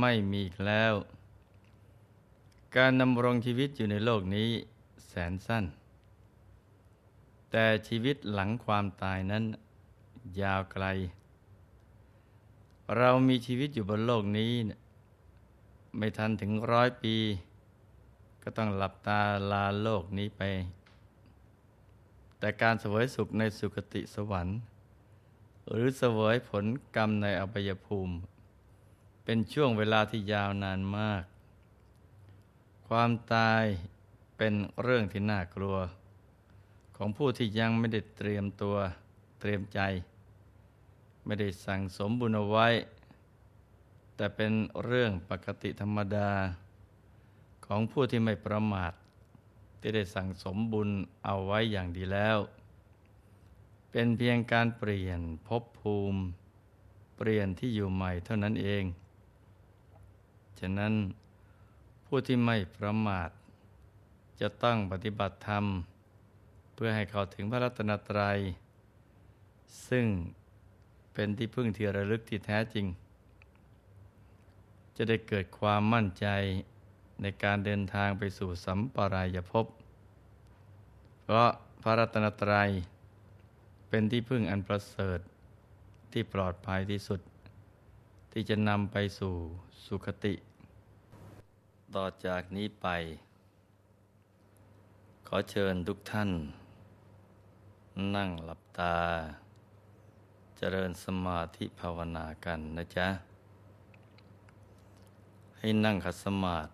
[0.00, 0.94] ไม่มีอีกแล้ว
[2.76, 4.50] การดำรงชีวิตอยู่ในโลกนี้
[5.08, 5.64] แสนสั้น
[7.50, 9.44] แต่ชีวิตหลังความตายนั้น
[10.40, 10.84] ยาวไกล
[12.96, 14.52] เรามีชีวิตอยู่บนโลกนี้
[15.96, 17.16] ไม่ทันถึงร้อยปี
[18.42, 19.20] ก็ต้องหลับตา
[19.50, 20.42] ลาโลกนี้ไป
[22.38, 24.58] แต่การเสวยสุขในสุคติสวรรค์
[25.70, 26.64] หรือเสวยผล
[26.96, 28.14] กรรมในอบายภูมิ
[29.28, 31.24] เป็นช่วงเวลาที่ยาวนานมาก
[32.88, 33.64] ความตาย
[34.36, 35.76] เป็นเรื่องที่น่ากลัว
[36.96, 38.76] ของผู้ที่ยังไม่ได้เตรียมตัว
[39.40, 39.80] เตรียมใจ
[41.24, 42.68] ไม่ได้สั่งสมบุญเอาไว้
[44.16, 44.52] แต่เป็น
[44.84, 46.30] เรื่องปกติธรรมดา
[47.66, 48.92] ของผู้ที่ไม่ประมาท
[49.80, 50.88] ที่ได้สั่งสมบุญ
[51.24, 52.38] เอาไว้อย่างดีแล้ว
[53.90, 56.20] เป็นเพียงการเปลี่ยนภพภูมิ
[57.16, 58.84] เปลี่ยนที่อยู่ใหม่เท่านั้นเอง
[60.60, 60.92] ฉะนั้น
[62.06, 63.30] ผู้ที่ไม่ประมาท
[64.40, 65.64] จะต้องปฏิบัติธรรม
[66.74, 68.38] เพื่อให้เขาถึงพระรัตนตรัย
[69.88, 70.06] ซึ่ง
[71.14, 72.86] เป็นที่พึ่งที่ระลึกที่แท้จริง
[74.96, 76.26] จะได้เกิดความมั่นใจ
[77.22, 79.66] ในการเดินทางไปสู่สัมปรายภพ
[81.22, 81.50] เพราะ
[81.82, 82.70] พระรัตนตรัย
[83.88, 85.18] เป็นที่พึ่งอันประเสริฐ
[86.12, 87.20] ที่ปลอดภัยที่สุด
[88.32, 89.34] ที่จะนำไปสู่
[89.86, 90.34] สุคติ
[91.94, 92.86] ต่อจากนี้ไป
[95.26, 96.30] ขอเชิญทุกท่าน
[98.16, 98.96] นั่งหลับตา
[100.56, 103.08] เจริญสมาธิภาวนากันนะจ๊ะ
[105.58, 106.70] ให้นั่งขัดสมาธิ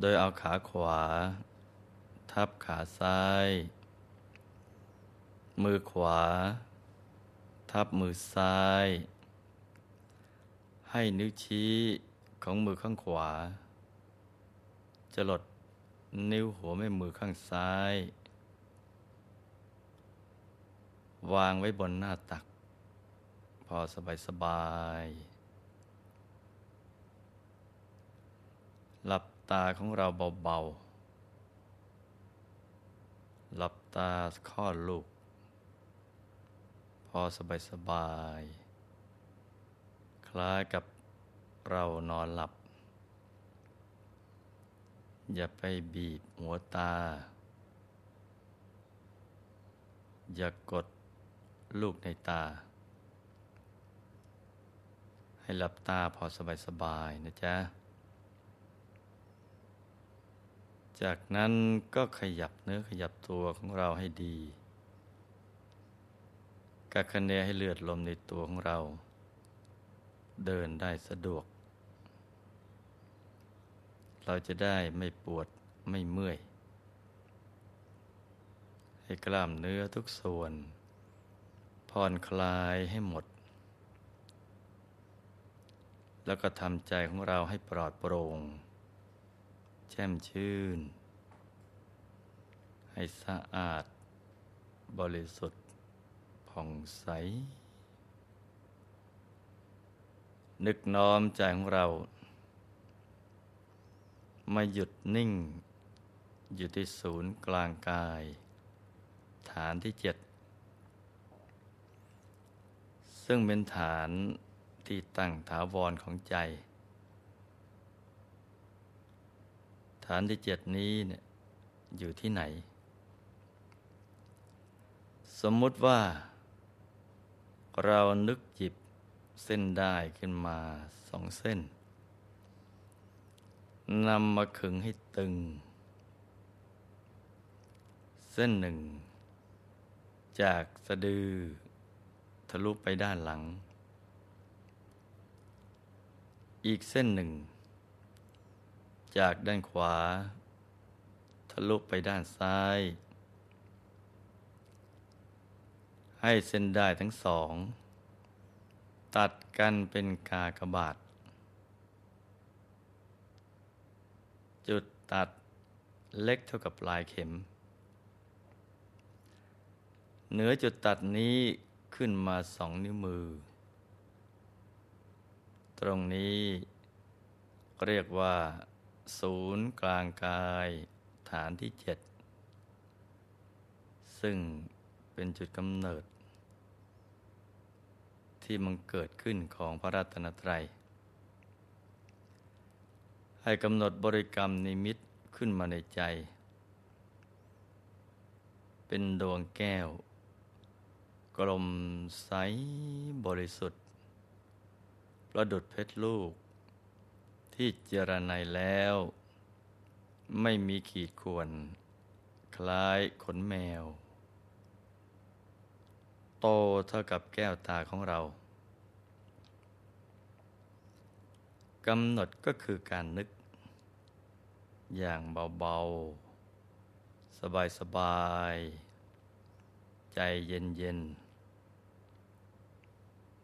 [0.00, 1.00] โดยเอาขาขวา
[2.32, 3.48] ทับขาซ้าย
[5.62, 6.20] มือขวา
[7.70, 8.86] ทับมือซ้าย
[10.90, 11.74] ให้นิ้วชี้
[12.42, 13.30] ของมือข้างขวา
[15.14, 15.42] จะหลด
[16.30, 17.94] นิ้วหัวแม่มือข้างซ้าย
[21.32, 22.44] วางไว้บนหน้าตัก
[23.64, 24.66] พอสบายสบา
[25.04, 25.06] ย
[29.06, 30.06] หลับตาของเรา
[30.42, 34.10] เบาๆ หลับตา
[34.50, 35.06] ข้อลูก
[37.08, 38.10] พอสบายสบา
[38.40, 38.42] ย
[40.38, 40.84] ล้ายกับ
[41.70, 42.52] เรานอนหลับ
[45.34, 45.62] อย่าไป
[45.94, 46.92] บีบหัวตา
[50.36, 50.86] อย่ากด
[51.80, 52.42] ลูกในตา
[55.42, 56.24] ให้หลับตาพอ
[56.66, 57.54] สบายๆนะจ๊ะ
[61.02, 61.52] จากนั้น
[61.94, 64.36] ก็ขยับเนื้อขยับตัวของเราให้ดี
[66.92, 68.78] กักคะเนให้เลือดลมในตัวของเรา
[70.46, 71.44] เดินได้สะดวก
[74.26, 75.46] เราจะได้ไม่ปวด
[75.90, 76.36] ไม่เมื่อย
[79.04, 80.52] ให้กล้ามเนื้อทุกส่วน
[81.90, 83.24] ผ่อนคลายให้หมด
[86.26, 88.38] แล้วก็ทำใจของเราให้ปลอดโปร่ง
[89.90, 90.78] แช่มชื่น
[92.92, 93.84] ให้สะอาด
[94.98, 95.62] บริสุทธิ์
[96.50, 97.06] ผ่องใส
[100.66, 101.86] นึกน้อมใจของเรา
[104.56, 105.32] มาหยุดนิ่ง
[106.56, 108.22] อยู่ที่ศูนย์กลางกาย
[109.50, 110.16] ฐานที่เจ็ด
[113.24, 114.10] ซึ่งเป็นฐาน
[114.86, 116.36] ที่ตั้งถาวรของใจ
[120.06, 121.22] ฐานที่เจ็ดนี้เนี่ย
[121.98, 122.42] อยู่ที่ไหน
[125.40, 126.00] สมมุติว่า
[127.84, 128.74] เรานึกจิบ
[129.44, 130.58] เส้นได้ขึ้นมา
[131.08, 131.58] สองเส้น
[134.08, 135.34] นำมาขึงให้ตึง
[138.32, 138.78] เส้นหนึ่ง
[140.42, 141.30] จากสะดือ
[142.50, 143.42] ทะลุไปด้านหลัง
[146.66, 147.30] อีกเส้นหนึ่ง
[149.18, 149.96] จากด้านขวา
[151.50, 152.78] ทะลุไปด้านซ้าย
[156.22, 157.52] ให้เส้นได้ทั้งสอง
[159.16, 160.96] ตัดกันเป็นกากบาท
[164.68, 165.28] จุด ตัด
[166.22, 167.30] เล็กเท่ากับปลายเข็ม
[170.32, 171.38] เหนือจุดตัดนี้
[171.94, 173.24] ขึ้นมาสองนิ้วมือ
[175.80, 176.38] ตรงนี้
[177.86, 178.34] เรียกว่า
[179.18, 180.68] ศูนย์กลางกาย
[181.30, 181.98] ฐานที่เจ็ด
[184.20, 184.36] ซึ่ง
[185.14, 186.04] เป็นจุดกำเนิด
[188.44, 190.62] ที่มันเกิดขึ้นของพระรัตนตรัย
[193.48, 194.96] ให้กำหนดบริกรรมนิมิต
[195.36, 196.00] ขึ้นมาในใจ
[198.86, 199.88] เป็นดวงแก้ว
[201.38, 201.66] กลม
[202.24, 202.30] ใส
[203.26, 203.82] บริสุทธิ์
[205.30, 206.30] ประดุดเพชรลูก
[207.54, 208.94] ที่เจรไนแล้ว
[210.42, 211.48] ไม่มีขีดข่วน
[212.56, 213.84] คล้ายขนแมว
[216.40, 216.46] โต
[216.88, 218.20] เท่ากับแก้วตาของเรา
[221.86, 223.28] กำหนดก็คือการนึก
[224.98, 225.20] อย่าง
[225.58, 227.38] เบาๆ
[227.78, 230.18] สบายๆ ใจ
[230.48, 231.26] เย็นๆ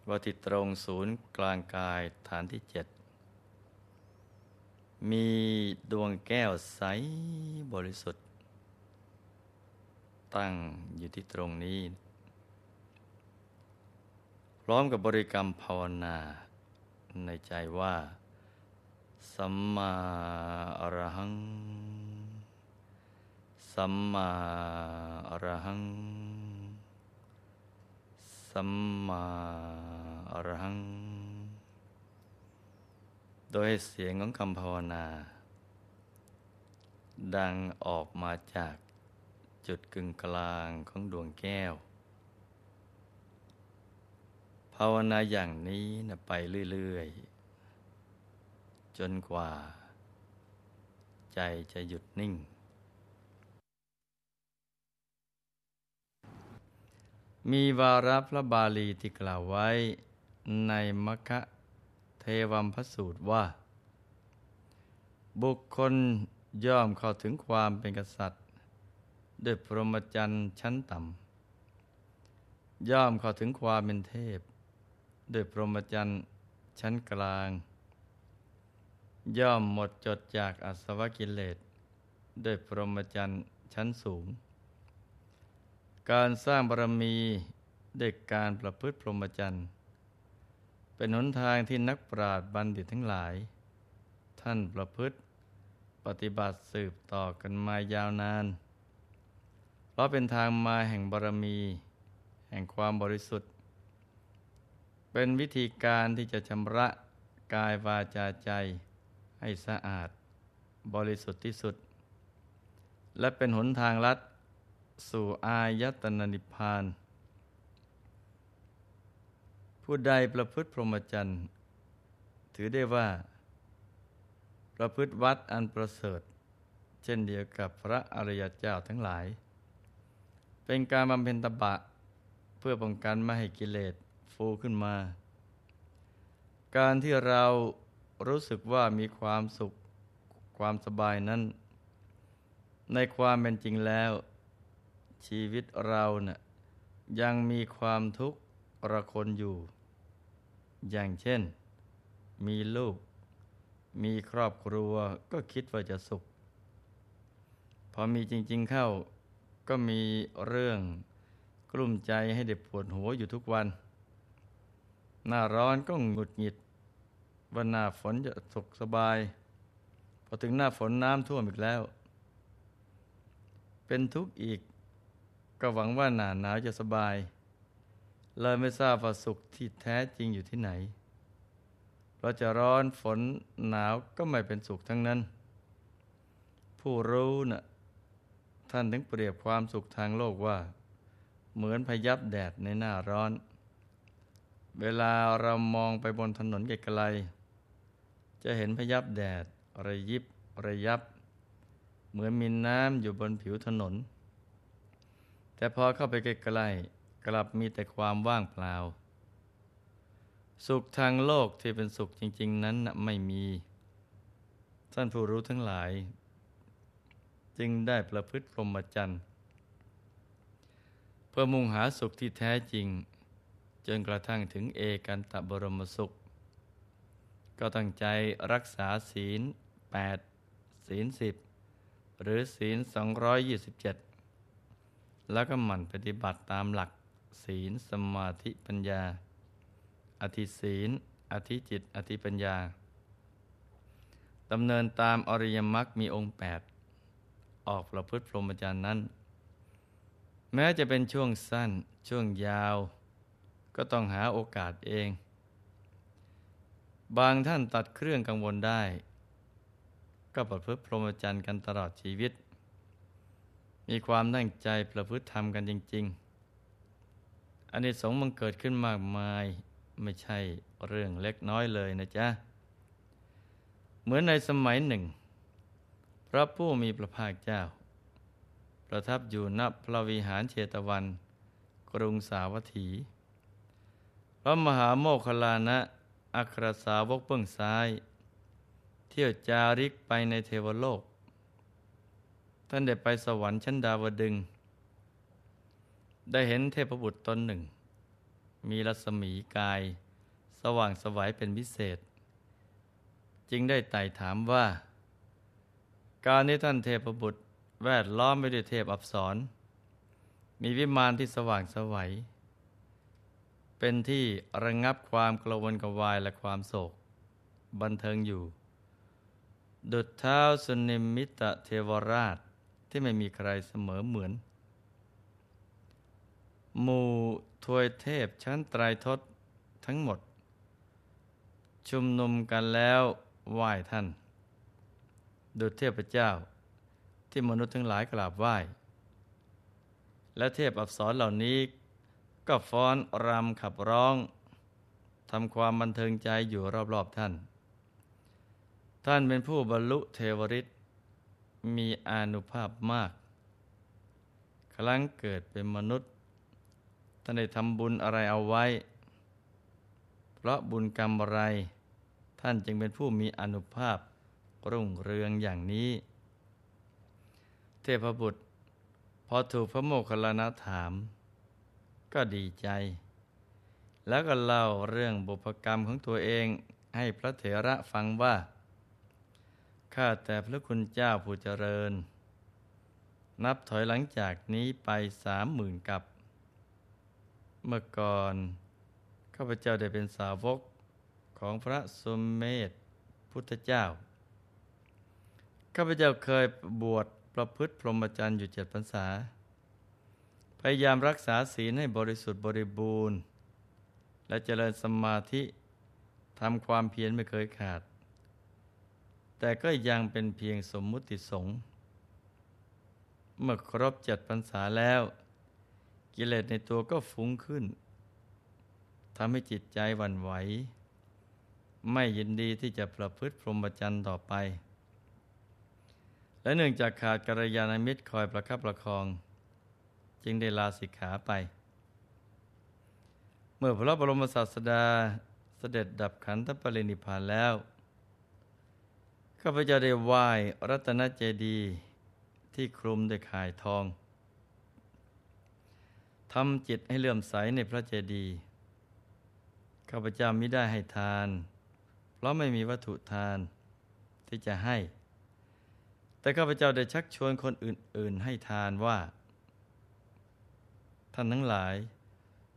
[0.09, 2.87] ว่าที่ตรงศูนย์กลางกายฐานที่เจ็ด
[5.11, 5.27] มี
[5.93, 6.83] ดวงแก้วใส
[7.73, 8.25] บริสุทธิ์
[10.35, 10.53] ตั้ง
[10.97, 11.81] อยู่ที่ตรงนี้
[14.63, 16.17] พร้อมกับบริกรรมภาวนา
[17.25, 17.95] ในใจว่า
[19.31, 19.93] สัมมา
[20.81, 21.35] อรหัง
[23.73, 24.29] สัมมา
[25.31, 25.83] อรหัง
[28.51, 28.71] สัม
[29.07, 29.25] มา
[30.33, 30.79] อรหัง
[33.53, 35.07] โดยเสียงของคำภาวนา
[37.37, 37.55] ดัง
[37.87, 38.75] ออกมาจาก
[39.67, 41.75] จุดกึ่งกลางของดวงแก้ว
[44.75, 46.33] ภาวนาอย่างนี้นะไป
[46.73, 47.32] เรื่อย ๆ
[48.99, 49.51] จนกว่า
[51.35, 51.41] ใจ
[51.73, 52.33] จะหยุดนิ่ง
[57.51, 59.69] มีวาระพระบาลีที่กล่าวไว้
[60.69, 60.73] ใน
[61.07, 61.41] มคะ
[62.21, 63.45] เทวัมพสูตรว่า
[65.43, 65.95] บุคคล
[66.67, 68.43] ย่อมเข้าถึงความเป็นกษัตริย์
[69.45, 74.41] ด้วยพรหมจรรย์ชั้นต่ำย่อมเข้าถึงความเป็นเทพ
[75.33, 76.21] ด้วยพรหมจรรย์
[76.81, 77.49] ชั้นกลาง
[79.39, 81.57] ย่อมหมดจดจากอสวกิเลส
[82.45, 83.43] ด้วยพรหมจรรย์
[83.75, 84.25] ชั้นสูง
[86.11, 87.17] การสร้างบารมี
[88.01, 89.65] ด้วยการประพฤติพรหมจรรย์
[90.97, 93.35] เป็นหนทางที่นักปราชญ์บัณฑิตทั้งหลาย
[94.41, 95.17] ท่านประพฤติ
[96.07, 98.45] ปฏิบัติสืบต่อกันมายาวนาน
[99.91, 101.59] เพราะเป็นทางมาแห่งบารมี
[102.51, 103.51] แห่งความบริสุทธิ์
[105.13, 106.87] เป็นวิธีการที่จะชำระ
[107.55, 108.53] กายวาจาใจ
[109.43, 110.09] ให้สะอาด
[110.95, 111.75] บริสุทธิ์ที่สุด
[113.21, 114.19] และเป็นหนทางลัด
[115.11, 116.85] สู่อายตนะนิพพาน
[119.83, 121.41] ผู้ใดประพฤติพรหมจรรย์
[122.55, 123.09] ถือได้ว่า
[124.77, 126.21] ประพฤติวัดอันประเสริฐ
[127.05, 129.25] เช่นเดียวกับพระอริยเจ้าทั้งหลาย
[130.65, 131.75] เป็นการบำเพ็ญตบะ
[132.59, 133.95] เพื่อป้องกันไม่ให้กิเลส
[134.35, 134.95] ฟูขึ้นมา
[136.77, 137.45] การที่เรา
[138.27, 139.73] รู้สึกว่ามีความสุข
[140.59, 141.43] ความสบายนั้น
[142.95, 144.13] ในความเป็นจริงแล้ว
[145.27, 146.39] ชีวิตเรานะ่ะ
[147.21, 148.39] ยังมีความทุกข์
[148.93, 149.57] ระคนอยู่
[150.91, 151.41] อย่างเช่น
[152.47, 152.97] มีลูก
[154.03, 154.93] มีครอบครัว
[155.33, 156.23] ก็คิดว่าจะสุข
[157.93, 158.87] พอมีจริง ๆเข้า
[159.69, 160.01] ก็มี
[160.49, 160.81] เรื่อง
[161.73, 163.67] กลุ้มใจให้เด็กปวดหัวอยู่ทุกวัน
[165.27, 166.57] หน้าร้อนก็หงุดหงิด
[167.55, 169.19] ว่าหน้าฝนจะสุขสบาย
[170.27, 171.81] พอถึงหน้าฝนน้ำท่วมอีกแล้ว
[173.87, 174.61] เป็นทุกข์อีก
[175.61, 177.17] ก็หวังว่าหนาหนาวจะสบาย
[178.41, 180.71] เลยไม่ทราบว่าสุขที่แท้จริงอยู่ที่ไหน
[182.21, 183.19] เราจะร้อนฝน
[183.69, 185.21] หนาวก็ไม่เป็นสุขทั้งนั้น
[186.81, 187.63] ผู้รู้นะ่ะ
[188.71, 190.59] ท่านถึงเปรียบความสุขทางโลกว่า
[191.57, 193.31] เหมือนพยับแดดในหน้าร้อน
[194.81, 197.42] เวลาเรามองไปบนถนนไกลๆ
[198.43, 199.45] จะเห็นพยับแดด
[199.87, 200.25] ระยิบ
[200.67, 201.01] ระยับ
[202.11, 203.95] เหมือนมีน้ำอยู่บนผิวถนน
[205.57, 208.75] แต่พอเข้าไปใกล้ๆกลับมีแต่ความว่างเปล่า
[210.67, 213.45] สุขทางโลกที่เป็นสุขจริง ๆ นั้นไม่มี
[214.93, 215.91] ท่านผู้รู้ทั้งหลาย
[217.59, 219.21] จึงได้ประพฤติพรหมจรรย์
[221.31, 222.87] เพื่อมุ่งหาสุขที่แท้จริง
[223.87, 226.11] จนกระทั่งถึงเอกันตบรมสุข
[227.65, 228.07] ก็ตั้งใจ
[228.53, 229.41] รักษาศีล
[229.93, 230.19] แปด
[230.89, 231.35] ศีลสิบ
[232.23, 232.79] หรือศีล
[234.45, 236.91] 227 แล้วก็หมั่นปฏิบัติตามหลัก
[237.45, 239.03] ศีลสมาธิปัญญา
[240.23, 240.91] อธิศีล
[241.33, 242.57] อธิจิต อธิปัญญา
[244.53, 246.35] ดำเนินตามอริยมรรคมีองค์
[247.01, 248.99] 8 ออกประพฤติพรหมจรรย์นั้น
[250.55, 251.71] แม้จะเป็นช่วงสั้น
[252.09, 252.77] ช่วงยาว
[253.77, 255.09] ก็ต้องหาโอกาสเอง
[257.19, 258.83] บางท่านตัดเครื่องกังวลได้
[260.35, 262.33] ก็ประพฤติพรหมจรรย์กันตลอดชีวิต
[263.89, 266.05] มีความตั้งใจประพฤติธรรมกันจริง
[266.89, 269.45] ๆอันนี้สงมันเกิดขึ้นมากมาย
[270.03, 270.39] ไม่ใช่
[270.89, 272.27] เรื่องเล็กน้อยเลยนะจ๊ะ
[274.03, 275.03] เหมือนในสมัยหนึ่ง
[276.29, 277.61] พระผู้มีพระภาคเจ้า
[278.89, 281.05] ประทับอยู่ณพระวิหารเชตวัน
[281.93, 282.89] กรุงสาวัตถี
[284.41, 285.79] พระมหาโมคคลานะ
[286.37, 287.89] อัครสาวกเบื้องซ้าย
[289.11, 291.01] เที่ยวจาริกไปในเทวโลก
[292.69, 294.35] ท่านได้ไปสวรรค์ชั้นดาวดึง
[296.33, 297.61] ได้เห็นเทพบุตรตนหนึ่ง
[298.69, 299.81] มีรัศมีกาย
[300.63, 301.99] สว่างสวัยเป็นพิเศษ
[303.51, 304.65] จึงได้ไต่ถามว่า
[306.27, 307.41] การนี้ท่านเทพบุตร
[307.85, 309.37] แวดล้อมไปด้วยเทพอับสร
[310.63, 312.11] มีวิมานที่สว่างสวัย
[313.85, 314.27] เป็นที่
[314.65, 316.93] ระงงับความกระวนกระวายและความโศก
[317.81, 318.43] บันเทิงอยู่
[319.93, 322.37] ดุจเท้าสุนิมิตะเทวราช
[322.91, 324.33] ที่ไม่มีใครเสมอเหมือน
[326.83, 327.11] หมู่
[327.65, 329.19] ทวยเทพชั้นไตรทศ
[329.87, 330.19] ทั้งหมด
[331.91, 333.03] ชุมนุมกันแล้ว
[333.55, 334.07] ไหว้ท่าน
[335.61, 336.31] ดุจเทพเจ้า
[337.31, 338.57] ที่มนุษย์ทั้งหลายกราบไหว้
[340.37, 341.59] และเทพอับสรเหล่านี้
[342.49, 342.97] ก็ฟ้อน
[343.27, 344.17] รำขับร้อง
[345.31, 346.63] ทำความบันเทิงใจอยู่
[346.95, 347.33] รอบๆท่าน
[349.07, 350.67] ท่านเป็นผู้บรรลุเทวริต
[351.77, 353.11] มีอานุภาพมาก
[354.75, 356.11] ครั้งเกิดเป็นมนุษย์
[357.23, 358.65] ท่านได้ทำบุญอะไรเอาไว้
[360.37, 361.41] เพราะบุญกรรมอะไร
[362.41, 363.99] ท่านจึงเป็นผู้มีอนุภาพ
[364.71, 365.91] รุ่งเรืองอย่างนี้
[367.83, 368.41] เทพบุตร
[369.27, 370.93] พอถูกพระโมคคัลลานะถาม
[372.15, 372.69] ก็ดีใจ
[374.09, 376.47] แล้วก็เล่าเรื่องบุพกรรมของตัวเอง
[376.97, 378.35] ให้พระเถระฟังว่า
[379.95, 381.93] ข้าแต่พระคุณเจ้าผู้เจริญ
[383.45, 384.91] นับถอยหลังจากนี้ไป
[385.25, 386.03] สามหมื่นกับ
[387.67, 388.35] เมื่อก่อน
[389.37, 390.59] ข้าพเจ้าได้เป็นสาวก
[391.39, 392.71] ของพระสมเมธ
[393.31, 393.85] พุทธเจ้า
[395.77, 396.45] ข้าพเจ้าเคย
[396.83, 399.07] บวชประพฤติพรหมจรรย์อยู่เจ็ดพรรษา
[400.65, 403.19] พยายามรักษาศีลให้บริสุทธิ์บริบูรณ์
[404.29, 405.43] และเจริญสมาธิ
[406.41, 407.81] ทำความเพียรไม่เคยขาด
[409.39, 411.55] แต่ก็ยังเป็นเพียงสมมุติสงฆ์
[413.41, 415.03] เมื่อครบเจ็ดพรรษาแล้ว
[416.15, 417.65] กิเลสในตัวก็ฟุ้งขึ้น
[419.17, 420.31] ทำให้จิตใจวันไหว
[421.93, 424.33] ไม่ยินดีที่จะประพฤติพรหมจรรย์ต่อไป
[426.43, 429.07] และเนื่องจากขาดกัลยาณมิตรคอยประคับประคอง
[430.25, 431.31] จึงได้ลาสิกขาไป
[433.59, 434.85] เมื่อพระบรมศาสดา
[435.59, 437.55] เสด็จดับขันธปรินิพานแล้ว
[439.41, 440.29] ข้าพเจ้าได้ไหว้
[440.69, 441.71] รัตนเจดีย์
[442.55, 443.85] ที่คลุมด้วยข่ายทอง
[446.33, 448.35] ทำจิตให้เลื่อมใสในพระเจดีย์
[449.91, 451.29] ข้าพเจ้ามิได้ให้ทาน
[452.17, 453.39] เพราะไม่มีวัตถุทาน
[454.29, 454.77] ที่จะให้
[456.21, 458.99] แต่ข้าพเจ้าได้ชักชวนคนอื่น ๆ ให้ทานว่า
[461.15, 461.75] ท่านทั้งหลาย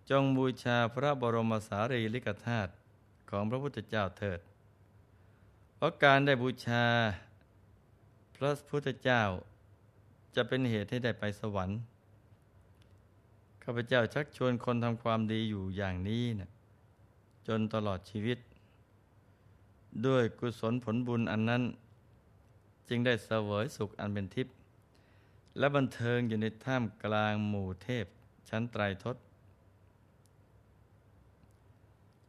[0.09, 2.71] จงบูชาพระบรมสารีริกธาตุ
[3.29, 4.39] ของพระพุทธเจ้าเถิด
[5.75, 6.85] เพราะการได้บูชา
[8.37, 9.21] พระพุทธเจ้า
[10.35, 11.79] จะเป็นเหตุให้ได้ไปสวรรค์
[13.63, 16.49] ข้าพเจ้าชักชวนคนทำความดีอยู่อย่างนี้นะ
[17.47, 18.39] จนตลอดชีวิต
[20.05, 21.63] ด้วยกุศลผลบุญอันนั้น
[22.89, 24.53] จึงได้เสวยสุขอันเป็นทิพย์
[25.57, 28.05] และบันเทิงอยู่ในท่ามกลางหมู่เทพ
[28.49, 29.17] ชั้นไตรทศ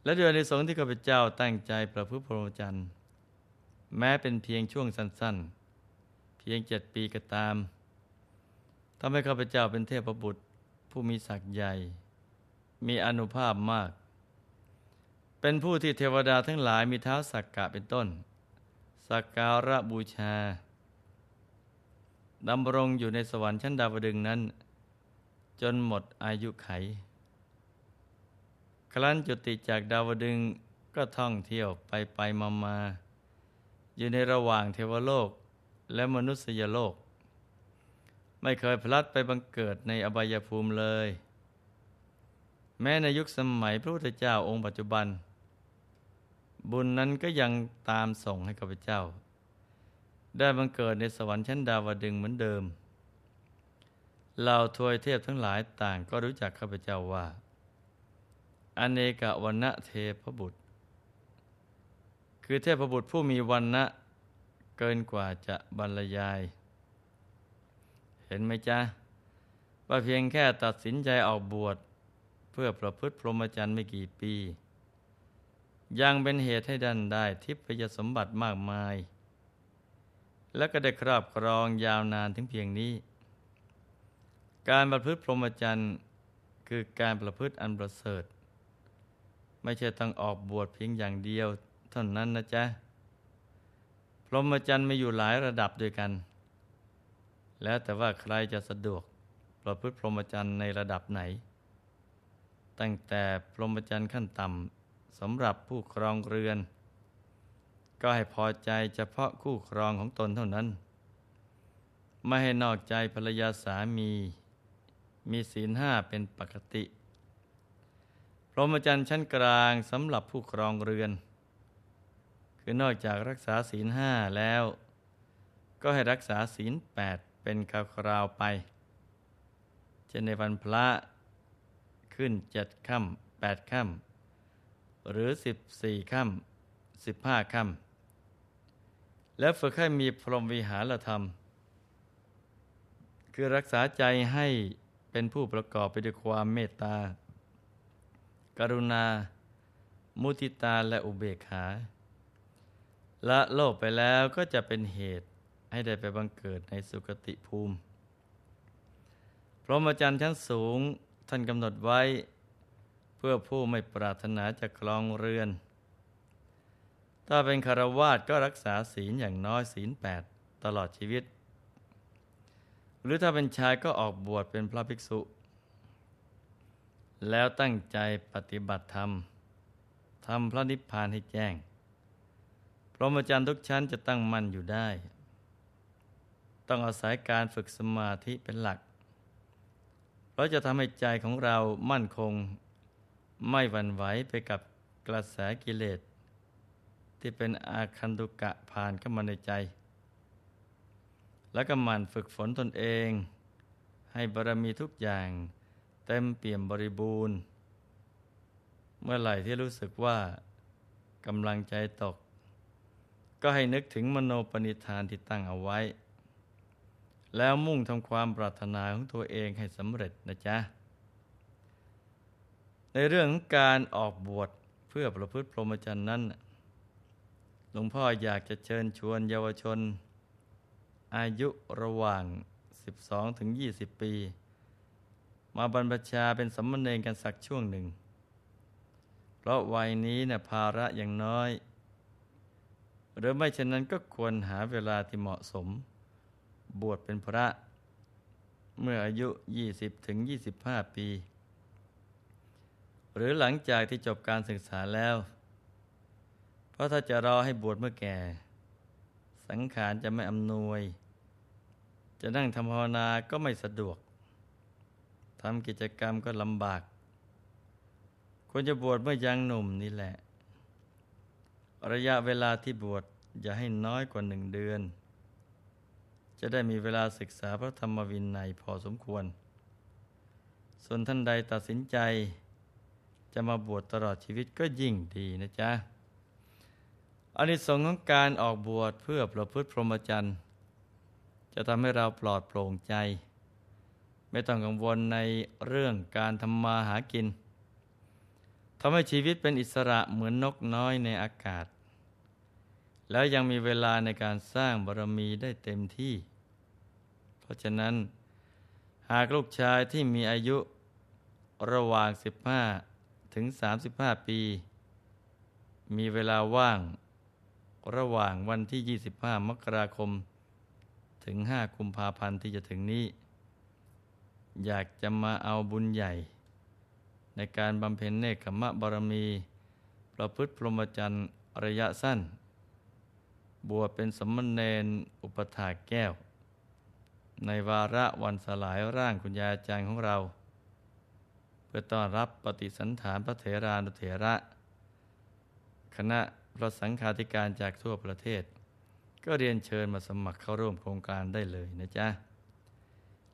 [0.03, 2.85] และเดือนในสงที่ข้าพเจ้าตั้งใจประพฤติพรหมจรรย์
[3.97, 5.35] แม้เป็นเพียงช่วงสั้น
[5.87, 7.55] ๆ เพียงเจ็ดปีก็ตาม
[8.99, 10.41] ทำให้ข้าพเจ้าเป็นเทพบุตร
[10.91, 11.73] ผู้มีศักย์ใหญ่
[12.87, 13.89] มีอนุภาพมาก
[15.41, 18.07] เป็นผู้ที่เทวดาทั้งหลายมีเท้าสักกะเป็นต้น
[19.09, 20.33] สักการะบูชา
[22.49, 24.39] ดำรงอยู่ในสวรรค์ชั้นดาวดึงนั้น
[25.61, 26.69] จนหมดอายุไข
[28.93, 30.37] ครั้นจุติจากดาวดึง
[30.95, 32.77] ก็ท่องเที่ยวไปไปมามา
[33.97, 35.29] อยู่ในระหว่างเทวโลก
[35.93, 36.93] และมนุษยโลก
[38.41, 41.07] ไม่เคยพลัดไปบังเกิดในอบายภูมิเลย
[42.81, 45.07] แม้ในยุคสมัยพระพุทธเจ้าองค์ปัจจุบัน
[46.71, 47.51] บุญนั้นก็ยัง
[47.89, 49.01] ตามส่งให้ข้าพเจ้า
[50.37, 52.63] ได้บังเกิดในสวรรค์ชั้นดาวดึงเหมือนเดิม
[54.41, 57.25] เหล่าทวยเทพทั้งหลายต่างก็รู้จักข้าพเจ้าว่า
[58.79, 59.91] อเนกวันณะเท
[60.21, 60.59] พบุตร
[62.45, 63.83] คือเทพบุตรผู้มีวันะ
[64.77, 66.41] เกินกว่าจะบรรยาย
[68.25, 68.79] เห็นไหมจ๊ะ
[69.87, 71.77] ว่าเพียงแค่ตัดสินใจออกบวช
[72.51, 74.33] เพื่อประพฤติพรหมจรรย์ไม่กี่ปี
[76.01, 78.95] ยังเป็นเหตุให้ดันได้ทิพยสมบัติมากมาย
[80.57, 82.93] และก็ได้ครอบครองยาวนานถึงเพียงนี้
[84.69, 85.91] การประพฤติพรหมจรรย์
[86.69, 88.23] คือการประพฤติอันประเสริฐ
[89.63, 91.47] ไม่ใช่ต้องออกบวชเพียงอย่างเดียว
[91.91, 92.63] เท่านั้นนะจ๊ะ
[94.27, 96.11] พรหมจรรย์มีอยู่หลายระดับด้วยกัน
[97.63, 99.01] แล้วแต่ว่าใครจะสะดวก
[99.63, 101.21] ประพฤติพรหมจรรย์ในระดับไหน
[102.79, 106.57] ตั้งแต่พรหมจรรย์ขั้นต่ำสำหรับผู้ครองเรือน
[108.01, 110.67] ก็ให้พอใจเฉพาะคู่ครองของตนเท่านั้น
[112.27, 114.11] ไม่ให้นอกใจภรรยาสามี
[115.31, 116.83] มีศีลห้าเป็นปกติ
[118.51, 121.11] พรหมจรรย์ชั้นกลางสำหรับผู้ครองเรือน
[122.59, 124.63] คือนอกจากรักษาศีลห้าแล้ว
[125.81, 127.73] ก็ให้รักษาศีลแปดเป็นค
[128.07, 128.43] ราวๆไป
[130.07, 130.85] เช่นในวันพระ
[132.15, 141.21] ขึ้นเจ็ดค่ำแปดค่ำหรือสิบสี่ค่ำสิบห้าค่ำแล้วฝึกให้มีพรหมวิหารธรรม
[143.33, 144.03] คือรักษาใจ
[144.33, 144.47] ให้
[145.19, 146.95] เป็นผู้ประกอบไปด้วยความเมตตา
[148.59, 149.05] กรุณา
[150.21, 151.65] มุทิตาและอุเบกขา
[153.29, 155.27] ละโลกไปแล้วก็จะเป็นเหตุ
[155.71, 157.75] ให้ได้ไปบังเกิดในสุคติภูมิ
[159.63, 160.79] พรหมจรรย์ชั้นสูง
[161.29, 162.01] ท่านกำหนดไว้
[163.17, 165.49] เพื่อผู้ไม่ปรารถนาจะคลองเรือน
[167.27, 170.21] ถ้าเป็นคารวาสก็รักษาศีลอย่างน้อยศีลแปด
[170.63, 171.23] ตลอดชีวิต
[173.07, 175.19] หรือถ้าเป็นชายก็ออกบวชเป็นพระภิกษุ
[177.29, 177.97] แล้วตั้งใจ
[178.33, 179.11] ปฏิบัติธรรม
[180.27, 181.53] ทำพระนิพพานให้แจ้ง
[182.93, 184.87] พรหมจรรย์ทุกชั้นจะตั้งมั่นอยู่ได้
[186.67, 188.79] ต้องอาศัยการฝึกสมาธิเป็นหลัก
[190.31, 191.57] เพราะจะทำให้ใจของเรา
[191.91, 192.33] มั่นคง
[193.49, 194.61] ไม่หวั่นไหวไปกับ
[195.07, 195.99] กระแสกิเลส
[197.19, 199.51] ที่เป็นอาคันตุกะผ่านเข้ามาในใจ
[201.57, 203.09] แล้วก็มันฝึกฝนตนเอง
[204.13, 205.27] ให้บารมีทุกอย่าง
[206.07, 207.35] เต็มเปี่ยมบริบูรณ์
[209.03, 210.17] เมื่อไหร่ที่รู้สึกว่า
[211.25, 212.15] กำลังใจตก
[213.41, 215.79] ก็ให้นึกถึงมโนปณิธานที่ตั้งเอาไว้
[217.37, 220.57] แล้วมุ่งทำความปรารถนาของตัวเองให้สำเร็จนะจ๊ะ
[222.93, 224.49] ในเรื่องของการออกบวช
[224.89, 226.21] เพื่อประพฤติพรหมจรรย์นั้น
[227.71, 229.79] หลวงพ่ออยากจะเชิญชวนเยาวชน
[231.15, 231.49] อายุ
[231.81, 232.23] ระหว่าง
[232.81, 234.13] 12ถึง20 ปี
[235.55, 237.85] มาบรรพชาเป็นสมณเณรกันสักช่วงหนึ่ง
[239.39, 241.49] เพราะวัยนี้เนะ่ยภาระอย่างน้อย
[243.17, 245.67] หรือไม่เช่นนั้นก็ควรหาเวลาที่เหมาะสม
[246.81, 247.45] บวชเป็นพระ
[248.81, 249.27] เมื่ออายุ
[249.67, 250.17] 20ถึง
[250.57, 251.07] 25 ปี
[253.15, 255.15] หรือหลังจากที่จบการศึกษาแล้ว
[256.71, 258.17] เพราะถ้าจะรอให้บวชเมื่อแก่
[259.49, 260.81] สังขารจะไม่อำนวย
[262.21, 263.97] จะนั่งทำภาวนาก็ไม่สะดวก
[265.41, 266.81] ทำกิจกรรมก็ลำบาก
[268.49, 270.13] ควรจะบวชเมื่อยังหนุ่มนี่แหละ
[271.91, 273.03] ระยะเวลาที่บวช
[273.41, 274.81] อย่าให้น้อยกว่าหนึ่งเดือน
[276.39, 279.23] จะได้มีเวลาศึกษาพระธรรมวินัยพอสมควร
[280.83, 281.97] ส่วนท่านใดตัดสินใจ
[283.33, 285.71] จะมาบวชตลอดชีวิตก็ยิ่งดีนะจ๊ะ
[287.39, 290.35] อานิสงส์ของการออกบวชเพื่อประพฤติพรหมจรรย์
[291.53, 292.93] จะทำให้เราปลอดโปร่งใจ
[294.31, 295.17] ไม่ต้องกังวลใน
[295.67, 297.27] เรื่องการทำมาหากิน
[298.79, 301.65] ทำให้ชีวิตเป็นอิสระเหมือนนกน้อยในอากาศ
[303.11, 306.13] แล้วยังมีเวลาในการสร้างบารมีได้เต็มที่
[307.41, 307.95] เพราะฉะนั้น
[309.11, 310.57] หากลูกชายที่มีอายุ
[311.71, 312.09] ระหว่าง
[312.71, 313.45] 15 ถึง
[313.87, 314.41] 35 ปี
[315.97, 316.79] มีเวลาว่าง
[317.95, 320.09] ระหว่างวันที่ 25 มกราคม
[321.25, 323.05] ถึง 5 กุมภาพันธ์ที่จะถึงนี้
[324.65, 326.13] อยากจะมาเอาบุญใหญ่
[327.35, 329.25] ในการบำเพ็ญเนคขมะบารมี
[330.15, 331.25] ประพฤติพรหมจรรย์
[331.63, 332.19] ระยะสั้น
[333.69, 334.85] บวชเป็นสมณเณร
[335.21, 336.11] อุปถาแก้ว
[337.45, 340.15] ในวาระวันสลายร่างคุณยาอาจารย์ของเรา
[341.65, 344.33] เพื่อต้อนรับปฏิสันฐานพระเถรานุเถระ
[345.95, 346.19] คณะ
[346.57, 348.43] พระสังฆาธิการจากทั่วประเทศ
[349.25, 352.07] ก็เรียนเชิญมาสมัครเข้าร่วมโครงการได้เลยนะจ๊ะ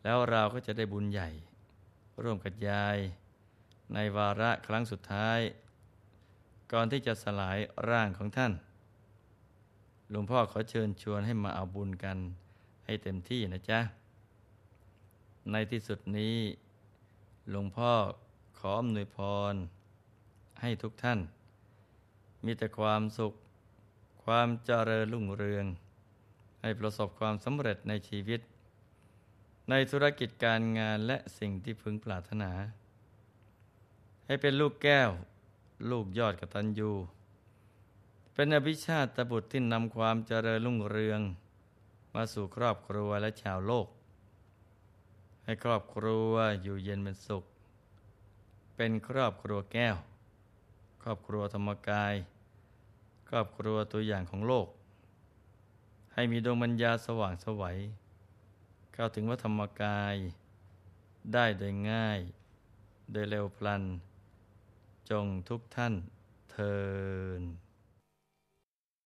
[0.04, 1.30] แล้วเราก็จะได้บุญใหญ่
[2.24, 2.98] ร่วมกับยาย
[3.94, 5.40] ในวาระครั้งสุดท้าย
[6.72, 7.58] ก่อนที่จะสลาย
[7.90, 8.54] ร่างของท่าน
[10.10, 12.18] หลวงพ่อขอเชิญชวนให้มาเอาบุญกัน
[12.86, 13.80] ให้เต็มที่นะจ๊ะ
[15.52, 16.36] ในที่สุดนี้
[17.50, 17.92] หลวงพ่อ
[18.60, 19.18] ขออำนวยพ
[19.52, 19.54] ร
[20.62, 21.20] ให้ทุกท่าน
[22.46, 23.34] มีแต่ความสุข
[24.24, 25.66] ความเจริญรุ่งเรือง
[26.62, 28.42] ให้ประสบความสำเร็จในชีวิต
[29.70, 32.52] ในธุรกิจการงานและสิ่งที่พึงปรารถนา
[34.26, 35.10] ให้เป็นลูกแก้ว
[35.92, 36.92] ลูกยอดกตัญญู
[38.34, 41.22] เป็นอภิชาติบุตรที่นำความเจริญรุ่งเรือง
[42.14, 43.88] มาสู่ครอบครัวและชาวโลก
[45.44, 47.44] ให้ครอบครัวอยู่เย็นเป็นสุข
[48.76, 49.96] เป็นครอบครัวแก้ว
[51.02, 52.14] ครอบครัวธรรมกาย
[53.34, 54.68] รอบครัวตัวอย่างของโลก
[56.14, 57.78] ให้มีดวงปัญญาสว่างสวัย
[58.94, 60.16] เข้าถึงวัธรรมกาย
[61.34, 62.20] ได้โดยง่าย
[63.12, 63.84] โดยเร็วพลัน
[65.10, 65.94] จงทุกท่าน
[66.52, 66.76] เทิ
[67.40, 67.63] น